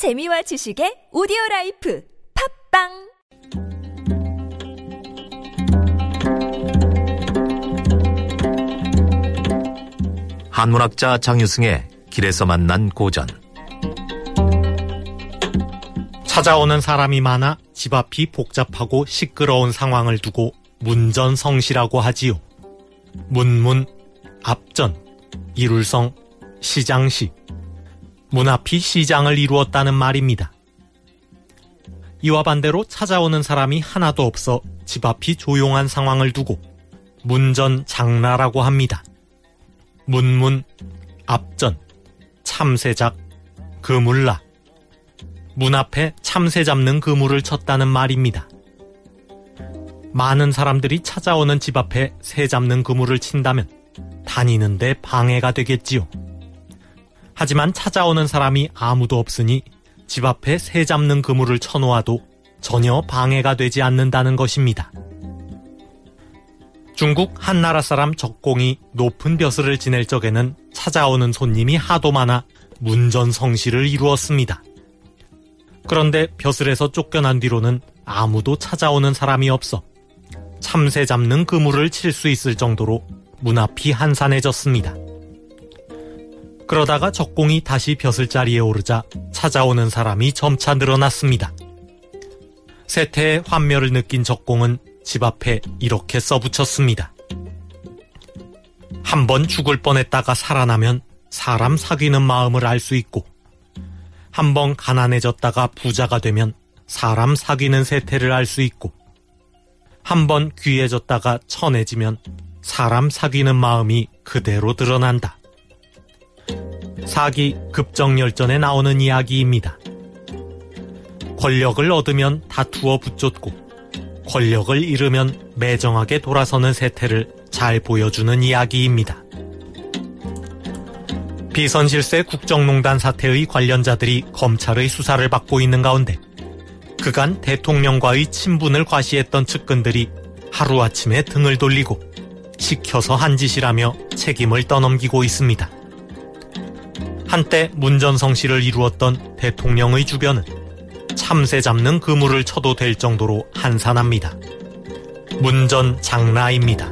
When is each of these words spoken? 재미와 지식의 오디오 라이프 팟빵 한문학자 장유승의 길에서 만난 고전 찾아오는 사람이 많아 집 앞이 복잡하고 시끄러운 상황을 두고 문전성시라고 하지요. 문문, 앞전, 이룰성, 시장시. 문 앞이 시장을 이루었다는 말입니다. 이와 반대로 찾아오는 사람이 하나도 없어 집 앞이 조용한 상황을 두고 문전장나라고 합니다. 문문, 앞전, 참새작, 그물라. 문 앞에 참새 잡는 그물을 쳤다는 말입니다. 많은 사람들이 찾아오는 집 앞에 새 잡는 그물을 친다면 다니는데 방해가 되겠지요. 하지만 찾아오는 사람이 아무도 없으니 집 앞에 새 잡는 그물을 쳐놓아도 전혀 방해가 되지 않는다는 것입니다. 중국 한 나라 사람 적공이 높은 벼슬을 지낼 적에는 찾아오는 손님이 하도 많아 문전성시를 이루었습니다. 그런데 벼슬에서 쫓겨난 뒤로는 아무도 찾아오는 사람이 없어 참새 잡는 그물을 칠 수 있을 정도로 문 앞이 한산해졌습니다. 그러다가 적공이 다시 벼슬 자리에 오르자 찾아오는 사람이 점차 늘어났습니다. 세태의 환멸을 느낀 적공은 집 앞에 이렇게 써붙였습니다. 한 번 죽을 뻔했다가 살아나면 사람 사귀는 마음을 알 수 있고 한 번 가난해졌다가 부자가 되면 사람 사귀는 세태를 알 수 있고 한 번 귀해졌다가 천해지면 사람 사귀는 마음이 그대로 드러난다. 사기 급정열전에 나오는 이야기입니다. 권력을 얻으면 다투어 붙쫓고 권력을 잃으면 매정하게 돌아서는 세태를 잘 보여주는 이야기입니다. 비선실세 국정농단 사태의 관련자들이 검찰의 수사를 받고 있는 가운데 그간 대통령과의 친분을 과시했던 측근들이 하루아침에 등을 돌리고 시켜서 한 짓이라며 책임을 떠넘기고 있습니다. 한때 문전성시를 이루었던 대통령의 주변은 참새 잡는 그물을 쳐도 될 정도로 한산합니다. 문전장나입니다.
재미와 0.00 0.40
지식의 0.40 1.08
오디오 1.12 1.36
라이프 1.50 2.02
팟빵 2.72 2.88
한문학자 10.50 11.18
장유승의 11.18 11.88
길에서 12.08 12.46
만난 12.46 12.88
고전 12.88 13.26
찾아오는 16.26 16.80
사람이 16.80 17.20
많아 17.20 17.58
집 17.74 17.92
앞이 17.92 18.30
복잡하고 18.32 19.04
시끄러운 19.04 19.70
상황을 19.70 20.16
두고 20.16 20.52
문전성시라고 20.78 22.00
하지요. 22.00 22.40
문문, 23.28 23.84
앞전, 24.44 24.96
이룰성, 25.56 26.14
시장시. 26.62 27.32
문 28.30 28.48
앞이 28.48 28.78
시장을 28.78 29.38
이루었다는 29.38 29.94
말입니다. 29.94 30.52
이와 32.22 32.42
반대로 32.42 32.84
찾아오는 32.84 33.42
사람이 33.42 33.80
하나도 33.80 34.24
없어 34.24 34.60
집 34.84 35.04
앞이 35.04 35.36
조용한 35.36 35.88
상황을 35.88 36.32
두고 36.32 36.60
문전장나라고 37.24 38.62
합니다. 38.62 39.02
문문, 40.06 40.64
앞전, 41.26 41.78
참새작, 42.44 43.16
그물라. 43.80 44.40
문 45.54 45.74
앞에 45.74 46.14
참새 46.22 46.64
잡는 46.64 47.00
그물을 47.00 47.40
쳤다는 47.42 47.88
말입니다. 47.88 48.48
많은 50.12 50.52
사람들이 50.52 51.00
찾아오는 51.00 51.60
집 51.60 51.76
앞에 51.76 52.14
새 52.20 52.48
잡는 52.48 52.82
그물을 52.82 53.18
친다면 53.18 53.68
다니는데 54.26 54.94
방해가 55.02 55.52
되겠지요. 55.52 56.08
하지만 57.40 57.72
찾아오는 57.72 58.26
사람이 58.26 58.68
아무도 58.74 59.18
없으니 59.18 59.62
집 60.06 60.26
앞에 60.26 60.58
새 60.58 60.84
잡는 60.84 61.22
그물을 61.22 61.58
쳐놓아도 61.58 62.20
전혀 62.60 63.00
방해가 63.08 63.56
되지 63.56 63.80
않는다는 63.80 64.36
것입니다. 64.36 64.92
중국 66.94 67.32
한 67.38 67.62
나라 67.62 67.80
사람 67.80 68.14
적공이 68.14 68.80
높은 68.92 69.38
벼슬을 69.38 69.78
지낼 69.78 70.04
적에는 70.04 70.54
찾아오는 70.74 71.32
손님이 71.32 71.76
하도 71.76 72.12
많아 72.12 72.44
문전성시를 72.80 73.88
이루었습니다. 73.88 74.62
그런데 75.88 76.26
벼슬에서 76.36 76.92
쫓겨난 76.92 77.40
뒤로는 77.40 77.80
아무도 78.04 78.56
찾아오는 78.56 79.14
사람이 79.14 79.48
없어 79.48 79.82
참새 80.60 81.06
잡는 81.06 81.46
그물을 81.46 81.88
칠 81.88 82.12
수 82.12 82.28
있을 82.28 82.54
정도로 82.54 83.02
문 83.40 83.56
앞이 83.56 83.92
한산해졌습니다. 83.92 84.94
그러다가 86.70 87.10
적공이 87.10 87.62
다시 87.62 87.96
벼슬 87.96 88.28
자리에 88.28 88.60
오르자 88.60 89.02
찾아오는 89.32 89.90
사람이 89.90 90.32
점차 90.34 90.74
늘어났습니다. 90.74 91.52
세태의 92.86 93.42
환멸을 93.44 93.90
느낀 93.92 94.22
적공은 94.22 94.78
집 95.02 95.24
앞에 95.24 95.62
이렇게 95.80 96.20
써붙였습니다. 96.20 97.12
한 99.02 99.26
번 99.26 99.48
죽을 99.48 99.82
뻔했다가 99.82 100.34
살아나면 100.34 101.00
사람 101.28 101.76
사귀는 101.76 102.22
마음을 102.22 102.64
알 102.64 102.78
수 102.78 102.94
있고 102.94 103.26
한 104.30 104.54
번 104.54 104.76
가난해졌다가 104.76 105.70
부자가 105.74 106.20
되면 106.20 106.54
사람 106.86 107.34
사귀는 107.34 107.82
세태를 107.82 108.30
알 108.30 108.46
수 108.46 108.62
있고 108.62 108.92
한 110.04 110.28
번 110.28 110.52
귀해졌다가 110.56 111.40
천해지면 111.48 112.18
사람 112.62 113.10
사귀는 113.10 113.56
마음이 113.56 114.06
그대로 114.22 114.74
드러난다. 114.76 115.39
사기 117.10 117.56
급정열전에 117.72 118.58
나오는 118.58 119.00
이야기입니다. 119.00 119.80
권력을 121.40 121.90
얻으면 121.90 122.40
다투어 122.48 122.98
붙쫓고 122.98 123.50
권력을 124.28 124.80
잃으면 124.80 125.50
매정하게 125.56 126.20
돌아서는 126.20 126.72
세태를 126.72 127.28
잘 127.50 127.80
보여주는 127.80 128.40
이야기입니다. 128.44 129.24
비선실세 131.52 132.22
국정농단 132.22 133.00
사태의 133.00 133.46
관련자들이 133.46 134.26
검찰의 134.32 134.88
수사를 134.88 135.28
받고 135.28 135.60
있는 135.60 135.82
가운데 135.82 136.16
그간 137.02 137.40
대통령과의 137.40 138.28
친분을 138.28 138.84
과시했던 138.84 139.46
측근들이 139.46 140.10
하루아침에 140.52 141.22
등을 141.22 141.56
돌리고 141.56 141.98
시켜서 142.56 143.16
한 143.16 143.36
짓이라며 143.36 143.96
책임을 144.14 144.62
떠넘기고 144.62 145.24
있습니다. 145.24 145.79
한때 147.30 147.70
문전성시를 147.76 148.64
이루었던 148.64 149.36
대통령의 149.36 150.04
주변은 150.04 150.42
참새 151.14 151.60
잡는 151.60 152.00
그물을 152.00 152.42
쳐도 152.42 152.74
될 152.74 152.96
정도로 152.96 153.46
한산합니다. 153.54 154.34
문전장나입니다. 155.40 156.90